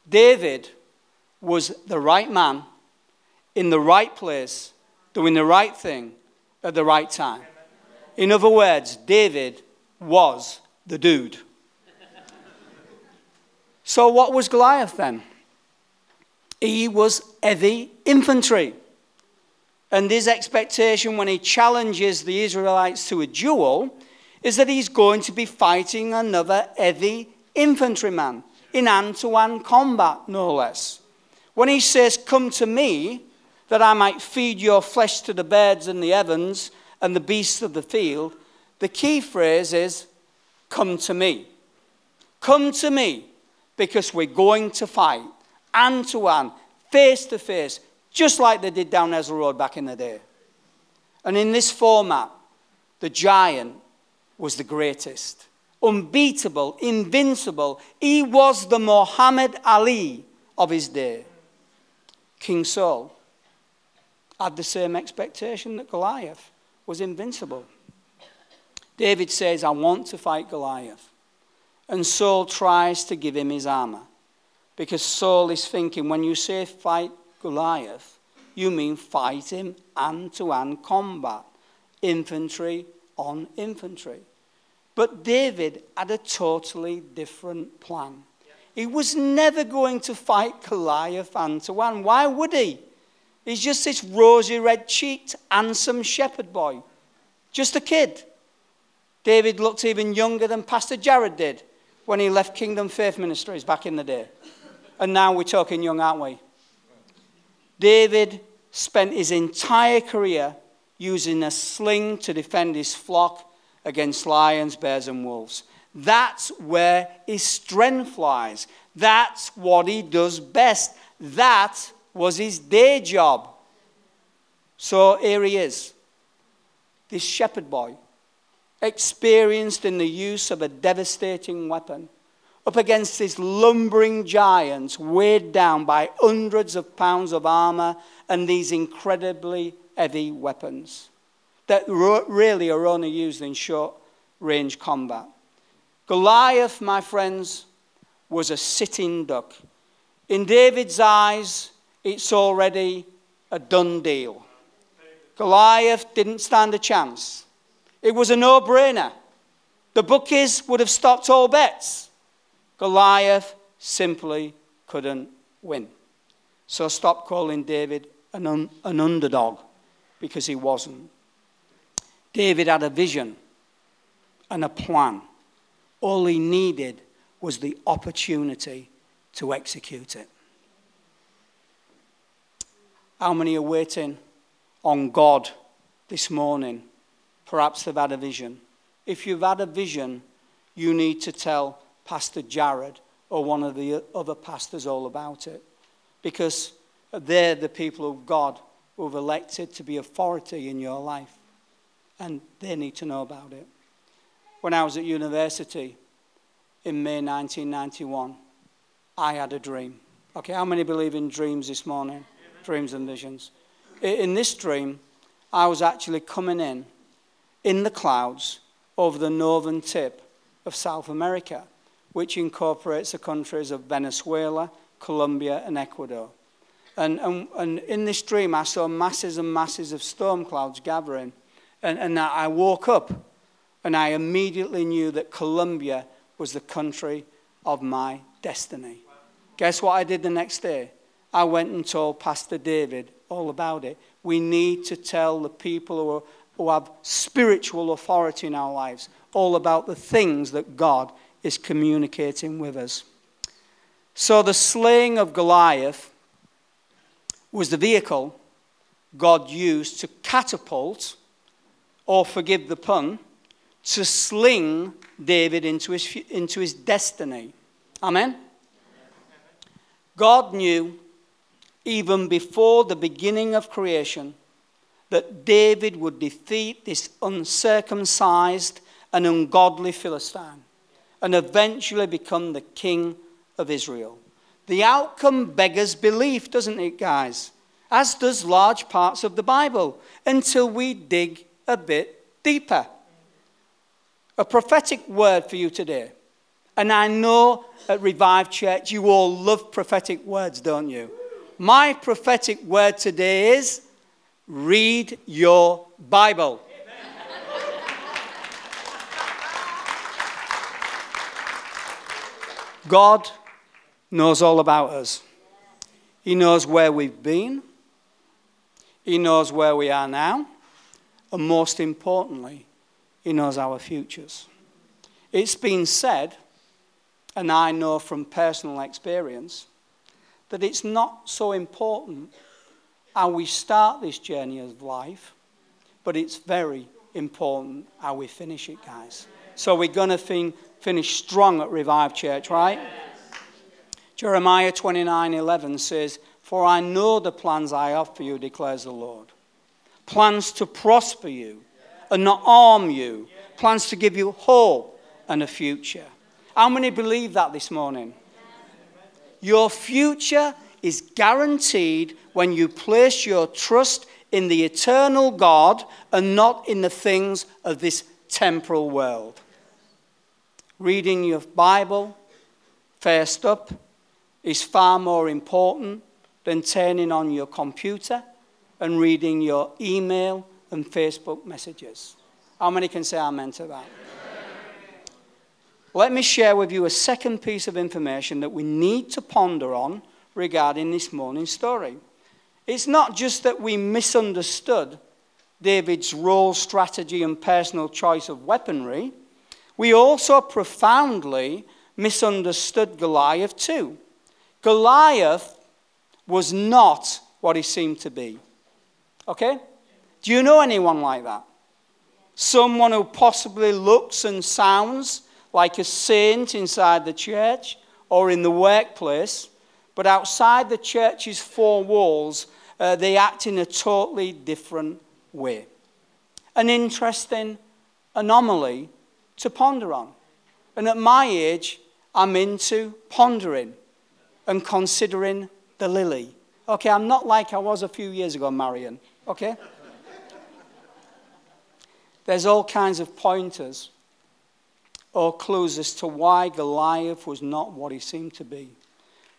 [0.06, 0.68] David
[1.40, 2.64] was the right man
[3.54, 4.72] in the right place,
[5.14, 6.12] doing the right thing
[6.64, 7.42] at the right time.
[8.16, 9.62] In other words, David
[10.00, 11.38] was the dude.
[13.84, 15.22] so, what was Goliath then?
[16.60, 18.74] He was heavy infantry.
[19.92, 23.94] And his expectation when he challenges the Israelites to a duel
[24.42, 30.20] is that he's going to be fighting another heavy infantryman in hand to hand combat,
[30.28, 31.00] no less.
[31.54, 33.22] When he says, Come to me,
[33.68, 37.62] that I might feed your flesh to the birds and the heavens and the beasts
[37.62, 38.34] of the field,
[38.78, 40.06] the key phrase is,
[40.68, 41.46] Come to me.
[42.40, 43.26] Come to me
[43.76, 45.22] because we're going to fight
[45.72, 46.52] hand to hand,
[46.90, 50.20] face to face, just like they did down Ezra Road back in the day.
[51.24, 52.30] And in this format,
[53.00, 53.74] the giant
[54.42, 55.46] was the greatest,
[55.80, 57.80] unbeatable, invincible.
[58.00, 60.24] He was the Muhammad Ali
[60.58, 61.24] of his day.
[62.40, 63.16] King Saul
[64.40, 66.50] had the same expectation that Goliath
[66.86, 67.64] was invincible.
[68.96, 71.08] David says, I want to fight Goliath.
[71.88, 74.02] And Saul tries to give him his armor.
[74.74, 78.18] Because Saul is thinking, when you say fight Goliath,
[78.56, 81.44] you mean fight him hand to hand combat,
[82.00, 84.18] infantry on infantry.
[84.94, 88.24] But David had a totally different plan.
[88.74, 92.04] He was never going to fight Goliath hand to hand.
[92.04, 92.78] Why would he?
[93.44, 96.82] He's just this rosy red cheeked, handsome shepherd boy.
[97.52, 98.22] Just a kid.
[99.24, 101.62] David looked even younger than Pastor Jared did
[102.06, 104.26] when he left Kingdom Faith Ministries back in the day.
[104.98, 106.38] And now we're talking young, aren't we?
[107.78, 110.56] David spent his entire career
[110.98, 113.51] using a sling to defend his flock
[113.84, 115.64] against lions, bears, and wolves.
[115.94, 118.66] That's where his strength lies.
[118.94, 120.96] That's what he does best.
[121.20, 123.48] That was his day job.
[124.76, 125.92] So here he is,
[127.08, 127.96] this shepherd boy,
[128.80, 132.08] experienced in the use of a devastating weapon,
[132.66, 137.96] up against this lumbering giants weighed down by hundreds of pounds of armor
[138.28, 141.10] and these incredibly heavy weapons
[141.72, 143.94] that really are only used in short
[144.40, 145.24] range combat.
[146.06, 147.64] Goliath, my friends,
[148.28, 149.54] was a sitting duck.
[150.28, 151.70] In David's eyes,
[152.04, 153.06] it's already
[153.50, 154.44] a done deal.
[155.38, 157.46] Goliath didn't stand a chance.
[158.02, 159.10] It was a no brainer.
[159.94, 162.10] The bookies would have stopped all bets.
[162.76, 164.52] Goliath simply
[164.86, 165.30] couldn't
[165.62, 165.88] win.
[166.66, 169.58] So stop calling David an, un- an underdog
[170.20, 171.08] because he wasn't.
[172.32, 173.36] David had a vision
[174.50, 175.22] and a plan.
[176.00, 177.00] All he needed
[177.40, 178.88] was the opportunity
[179.34, 180.28] to execute it.
[183.20, 184.18] How many are waiting
[184.84, 185.48] on God
[186.08, 186.82] this morning?
[187.46, 188.60] Perhaps they've had a vision.
[189.06, 190.22] If you've had a vision,
[190.74, 195.62] you need to tell Pastor Jared or one of the other pastors all about it.
[196.22, 196.72] Because
[197.12, 198.58] they're the people of God
[198.96, 201.32] who have elected to be authority in your life.
[202.18, 203.66] And they need to know about it.
[204.60, 205.96] When I was at university
[206.84, 208.36] in May 1991,
[209.18, 210.00] I had a dream.
[210.36, 212.24] Okay, how many believe in dreams this morning?
[212.62, 213.50] dreams and visions.
[214.00, 215.00] In this dream,
[215.52, 216.86] I was actually coming in
[217.64, 218.60] in the clouds
[218.96, 220.22] over the northern tip
[220.64, 221.64] of South America,
[222.12, 226.30] which incorporates the countries of Venezuela, Colombia, and Ecuador.
[226.96, 231.32] And, and, and in this dream, I saw masses and masses of storm clouds gathering.
[231.82, 233.12] And, and I woke up
[233.84, 236.06] and I immediately knew that Colombia
[236.38, 237.24] was the country
[237.66, 238.98] of my destiny.
[239.56, 240.90] Guess what I did the next day?
[241.32, 243.96] I went and told Pastor David all about it.
[244.22, 246.22] We need to tell the people who, are,
[246.56, 251.10] who have spiritual authority in our lives all about the things that God
[251.42, 253.04] is communicating with us.
[254.14, 256.12] So, the slaying of Goliath
[257.50, 258.38] was the vehicle
[259.16, 261.16] God used to catapult,
[262.06, 263.18] or forgive the pun,
[263.84, 267.52] to sling David into his, into his destiny.
[268.02, 268.36] Amen?
[270.16, 270.98] God knew
[271.84, 274.34] even before the beginning of creation,
[275.10, 278.80] that David would defeat this uncircumcised
[279.12, 280.64] and ungodly Philistine
[281.20, 283.16] and eventually become the king
[283.58, 284.18] of Israel.
[284.66, 287.50] The outcome beggars belief, doesn't it, guys?
[287.90, 292.86] As does large parts of the Bible, until we dig a bit deeper.
[294.38, 296.12] A prophetic word for you today.
[296.76, 301.10] And I know at Revive Church you all love prophetic words, don't you?
[301.58, 303.82] My prophetic word today is
[304.48, 306.60] read your Bible.
[312.88, 313.28] God
[314.10, 315.22] knows all about us.
[316.22, 317.62] He knows where we've been.
[319.04, 320.46] He knows where we are now.
[321.32, 322.66] And most importantly,
[323.24, 324.46] He knows our futures.
[325.32, 326.36] It's been said,
[327.34, 329.66] and I know from personal experience,
[330.50, 332.32] that it's not so important
[333.16, 335.32] how we start this journey of life,
[336.04, 339.26] but it's very important how we finish it, guys.
[339.54, 342.78] So we're going to fin- finish strong at Revive Church, right?
[344.16, 348.92] Jeremiah 29 11 says, For I know the plans I have for you, declares the
[348.92, 349.31] Lord.
[350.06, 351.62] Plans to prosper you
[352.10, 356.04] and not harm you, plans to give you hope and a future.
[356.54, 358.14] How many believe that this morning?
[359.40, 365.82] Your future is guaranteed when you place your trust in the eternal God
[366.12, 369.40] and not in the things of this temporal world
[370.82, 372.16] reading your Bible
[372.98, 373.70] first up
[374.42, 376.02] is far more important
[376.42, 378.22] than turning on your computer
[378.82, 382.16] and reading your email and Facebook messages.
[382.58, 383.86] How many can say amen to that?
[385.94, 389.74] Let me share with you a second piece of information that we need to ponder
[389.74, 390.02] on
[390.34, 391.96] regarding this morning's story.
[392.66, 394.98] It's not just that we misunderstood
[395.62, 399.12] David's role, strategy, and personal choice of weaponry
[399.76, 401.64] we also profoundly
[401.96, 403.98] misunderstood Goliath too.
[404.60, 405.58] Goliath
[406.26, 408.38] was not what he seemed to be.
[409.26, 409.58] Okay?
[410.22, 411.44] Do you know anyone like that?
[412.34, 418.50] Someone who possibly looks and sounds like a saint inside the church or in the
[418.50, 419.48] workplace,
[419.94, 422.46] but outside the church's four walls,
[422.80, 425.00] uh, they act in a totally different
[425.32, 425.66] way.
[426.56, 427.58] An interesting
[428.14, 428.88] anomaly
[429.36, 430.12] to ponder on.
[430.76, 431.80] And at my age,
[432.14, 433.74] I'm into pondering
[434.46, 435.48] and considering
[435.78, 436.34] the lily.
[436.68, 438.98] Okay, I'm not like I was a few years ago, Marion.
[439.26, 439.56] Okay?
[442.24, 443.90] There's all kinds of pointers
[445.12, 448.70] or clues as to why Goliath was not what he seemed to be.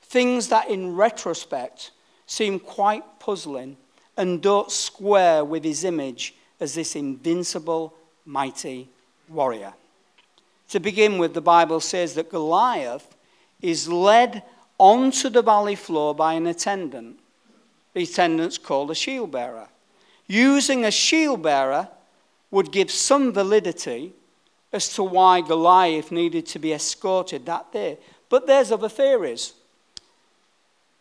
[0.02, 1.92] Things that in retrospect
[2.28, 3.78] seem quite puzzling
[4.18, 7.94] and don't square with his image as this invincible,
[8.26, 8.90] mighty
[9.28, 9.74] warrior.
[10.70, 13.16] To begin with, the Bible says that Goliath
[13.62, 14.44] is led
[14.78, 17.20] onto the valley floor by an attendant.
[17.94, 19.70] The attendant's called a shield bearer.
[20.28, 21.90] Using a shield bearer
[22.52, 24.14] would give some validity
[24.72, 27.98] as to why Goliath needed to be escorted that day.
[28.30, 29.54] But there's other theories.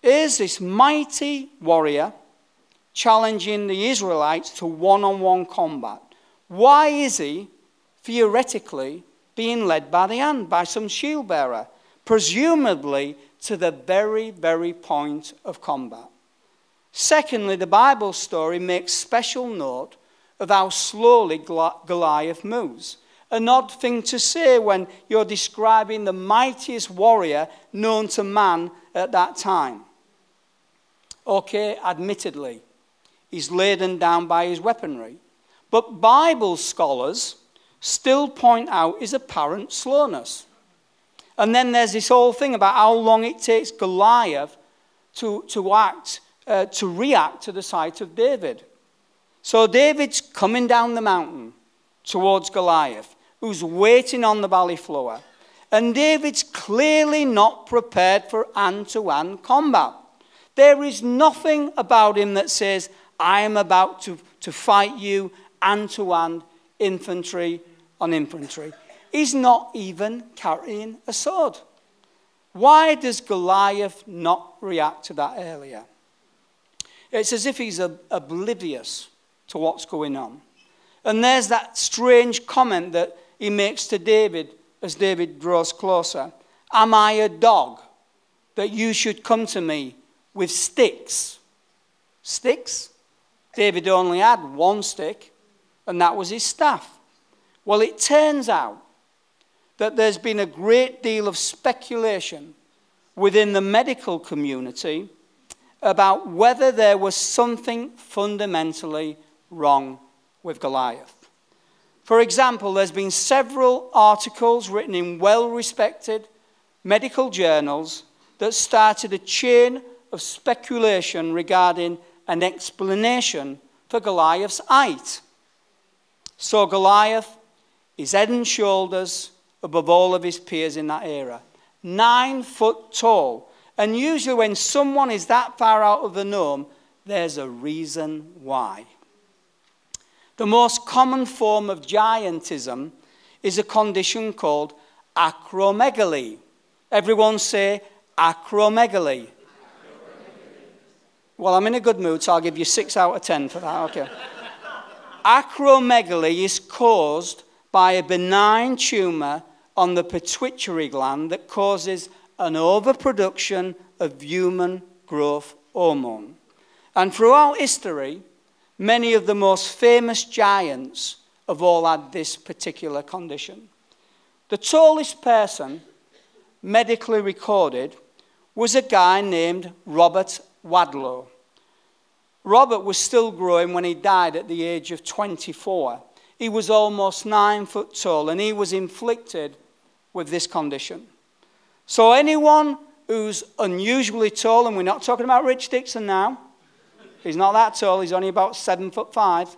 [0.02, 2.12] Is this mighty warrior
[2.92, 6.02] challenging the Israelites to one on one combat?
[6.48, 7.48] Why is he,
[8.02, 9.04] theoretically,
[9.34, 11.66] being led by the hand, by some shield bearer,
[12.04, 16.08] presumably to the very, very point of combat.
[16.92, 19.96] Secondly, the Bible story makes special note
[20.38, 22.98] of how slowly Goliath moves.
[23.30, 29.12] An odd thing to say when you're describing the mightiest warrior known to man at
[29.12, 29.82] that time.
[31.26, 32.60] Okay, admittedly,
[33.30, 35.16] he's laden down by his weaponry.
[35.70, 37.36] But Bible scholars
[37.80, 40.44] still point out his apparent slowness.
[41.38, 44.56] And then there's this whole thing about how long it takes Goliath
[45.14, 48.64] to, to act, uh, to react to the sight of David.
[49.42, 51.52] So David's coming down the mountain
[52.04, 55.20] towards Goliath, who's waiting on the valley floor.
[55.70, 59.94] And David's clearly not prepared for hand to hand combat.
[60.54, 65.32] There is nothing about him that says, I am about to, to fight you
[65.62, 66.42] hand to hand,
[66.78, 67.60] infantry
[68.00, 68.72] on infantry.
[69.10, 71.58] He's not even carrying a sword.
[72.52, 75.84] Why does Goliath not react to that earlier?
[77.12, 79.08] It's as if he's oblivious
[79.48, 80.40] to what's going on.
[81.04, 84.48] And there's that strange comment that he makes to David
[84.80, 86.32] as David draws closer
[86.72, 87.80] Am I a dog
[88.54, 89.94] that you should come to me
[90.32, 91.38] with sticks?
[92.22, 92.88] Sticks?
[93.54, 95.34] David only had one stick,
[95.86, 96.88] and that was his staff.
[97.66, 98.78] Well, it turns out
[99.76, 102.54] that there's been a great deal of speculation
[103.14, 105.10] within the medical community
[105.82, 109.16] about whether there was something fundamentally
[109.50, 109.98] wrong
[110.42, 111.28] with Goliath.
[112.04, 116.28] For example, there's been several articles written in well respected
[116.84, 118.04] medical journals
[118.38, 125.20] that started a chain of speculation regarding an explanation for Goliath's height.
[126.36, 127.36] So Goliath
[127.96, 129.30] is head and shoulders
[129.62, 131.40] above all of his peers in that era.
[131.82, 133.51] Nine foot tall.
[133.78, 136.66] And usually, when someone is that far out of the norm,
[137.06, 138.86] there's a reason why.
[140.36, 142.92] The most common form of giantism
[143.42, 144.74] is a condition called
[145.16, 146.38] acromegaly.
[146.90, 147.80] Everyone say
[148.16, 149.28] acromegaly.
[151.36, 153.60] Well, I'm in a good mood, so I'll give you six out of ten for
[153.60, 153.90] that.
[153.90, 154.08] Okay.
[155.24, 157.42] acromegaly is caused
[157.72, 159.42] by a benign tumor
[159.76, 162.10] on the pituitary gland that causes
[162.46, 166.34] an overproduction of human growth hormone.
[166.94, 168.22] And throughout history,
[168.78, 171.16] many of the most famous giants
[171.48, 173.68] have all had this particular condition.
[174.48, 175.82] The tallest person
[176.62, 177.96] medically recorded
[178.54, 181.26] was a guy named Robert Wadlow.
[182.44, 186.02] Robert was still growing when he died at the age of 24.
[186.38, 189.56] He was almost nine foot tall and he was inflicted
[190.12, 191.06] with this condition.
[191.92, 196.40] So, anyone who's unusually tall, and we're not talking about Rich Dixon now,
[197.22, 199.54] he's not that tall, he's only about seven foot five.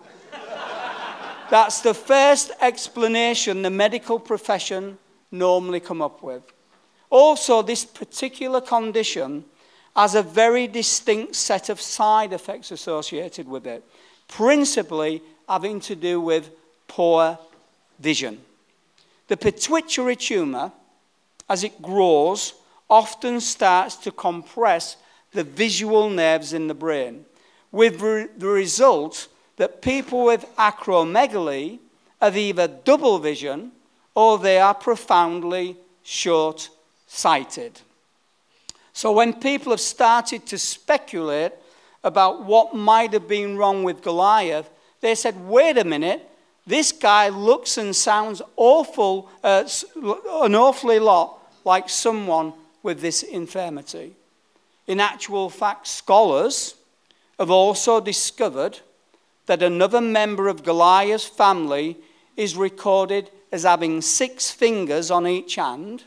[1.49, 4.97] That's the first explanation the medical profession
[5.31, 6.43] normally come up with.
[7.09, 9.45] Also, this particular condition
[9.95, 13.81] has a very distinct set of side effects associated with it,
[14.27, 16.49] principally having to do with
[16.89, 17.39] poor
[17.99, 18.41] vision.
[19.29, 20.73] The pituitary tumor,
[21.49, 22.53] as it grows,
[22.89, 24.97] often starts to compress
[25.31, 27.25] the visual nerves in the brain,
[27.71, 29.27] with re- the result
[29.57, 31.79] that people with acromegaly
[32.21, 33.71] have either double vision
[34.13, 36.69] or they are profoundly short
[37.07, 37.81] sighted.
[38.93, 41.51] So, when people have started to speculate
[42.03, 44.69] about what might have been wrong with Goliath,
[45.01, 46.29] they said, wait a minute,
[46.67, 49.67] this guy looks and sounds awful, uh,
[50.43, 54.13] an awfully lot like someone with this infirmity.
[54.87, 56.75] In actual fact, scholars
[57.39, 58.79] have also discovered
[59.45, 61.97] that another member of Goliath's family
[62.35, 66.03] is recorded as having six fingers on each hand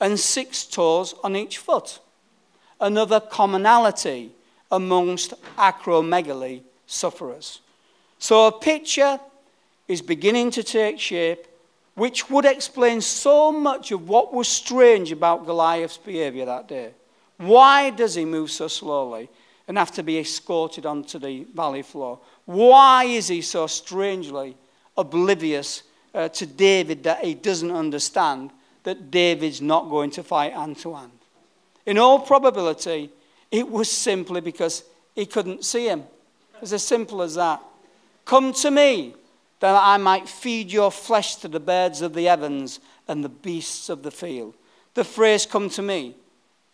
[0.00, 2.00] and six toes on each foot.
[2.80, 4.32] Another commonality
[4.70, 7.60] amongst acromegaly sufferers.
[8.18, 9.20] So a picture
[9.88, 11.46] is beginning to take shape,
[11.94, 16.92] which would explain so much of what was strange about Goliath's behavior that day.
[17.36, 19.28] Why does he move so slowly
[19.68, 22.20] and have to be escorted onto the valley floor?
[22.44, 24.56] Why is he so strangely
[24.96, 25.82] oblivious
[26.14, 28.50] uh, to David that he doesn't understand
[28.84, 31.12] that David's not going to fight hand to hand?
[31.84, 33.10] In all probability,
[33.50, 36.04] it was simply because he couldn't see him.
[36.60, 37.60] It's as simple as that.
[38.24, 39.14] Come to me,
[39.62, 43.88] that I might feed your flesh to the birds of the heavens and the beasts
[43.88, 44.54] of the field.
[44.94, 46.16] The phrase, come to me,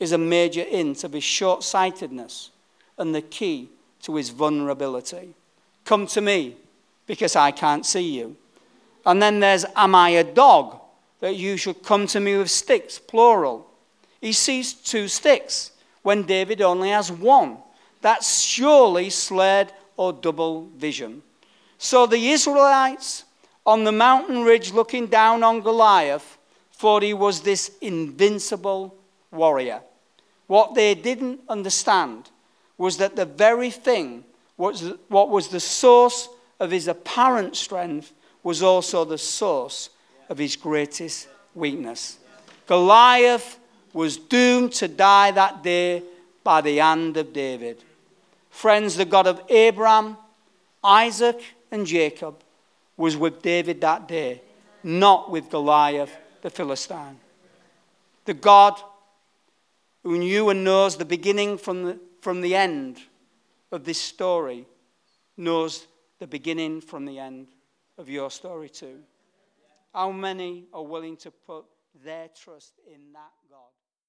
[0.00, 2.48] is a major hint of his short sightedness
[2.96, 3.68] and the key
[4.04, 5.34] to his vulnerability.
[5.84, 6.56] Come to me
[7.06, 8.36] because I can't see you.
[9.04, 10.80] And then there's, Am I a dog
[11.20, 13.70] that you should come to me with sticks, plural?
[14.18, 17.58] He sees two sticks when David only has one.
[18.00, 21.22] That's surely slurred or double vision.
[21.78, 23.24] So the Israelites
[23.64, 26.38] on the mountain ridge looking down on Goliath
[26.72, 28.94] thought he was this invincible
[29.30, 29.80] warrior.
[30.46, 32.30] What they didn't understand
[32.76, 34.24] was that the very thing,
[34.56, 38.12] was, what was the source of his apparent strength,
[38.42, 39.90] was also the source
[40.28, 42.18] of his greatest weakness.
[42.66, 43.58] Goliath
[43.92, 46.02] was doomed to die that day
[46.44, 47.82] by the hand of David.
[48.50, 50.16] Friends, the God of Abraham,
[50.82, 51.40] Isaac,
[51.70, 52.42] and Jacob
[52.96, 54.42] was with David that day,
[54.82, 57.18] not with Goliath the Philistine.
[58.24, 58.80] The God
[60.02, 62.98] who knew and knows the beginning from the, from the end
[63.72, 64.66] of this story
[65.36, 65.86] knows
[66.18, 67.48] the beginning from the end
[67.96, 68.98] of your story too.
[69.92, 71.64] How many are willing to put
[72.04, 73.77] their trust in that God?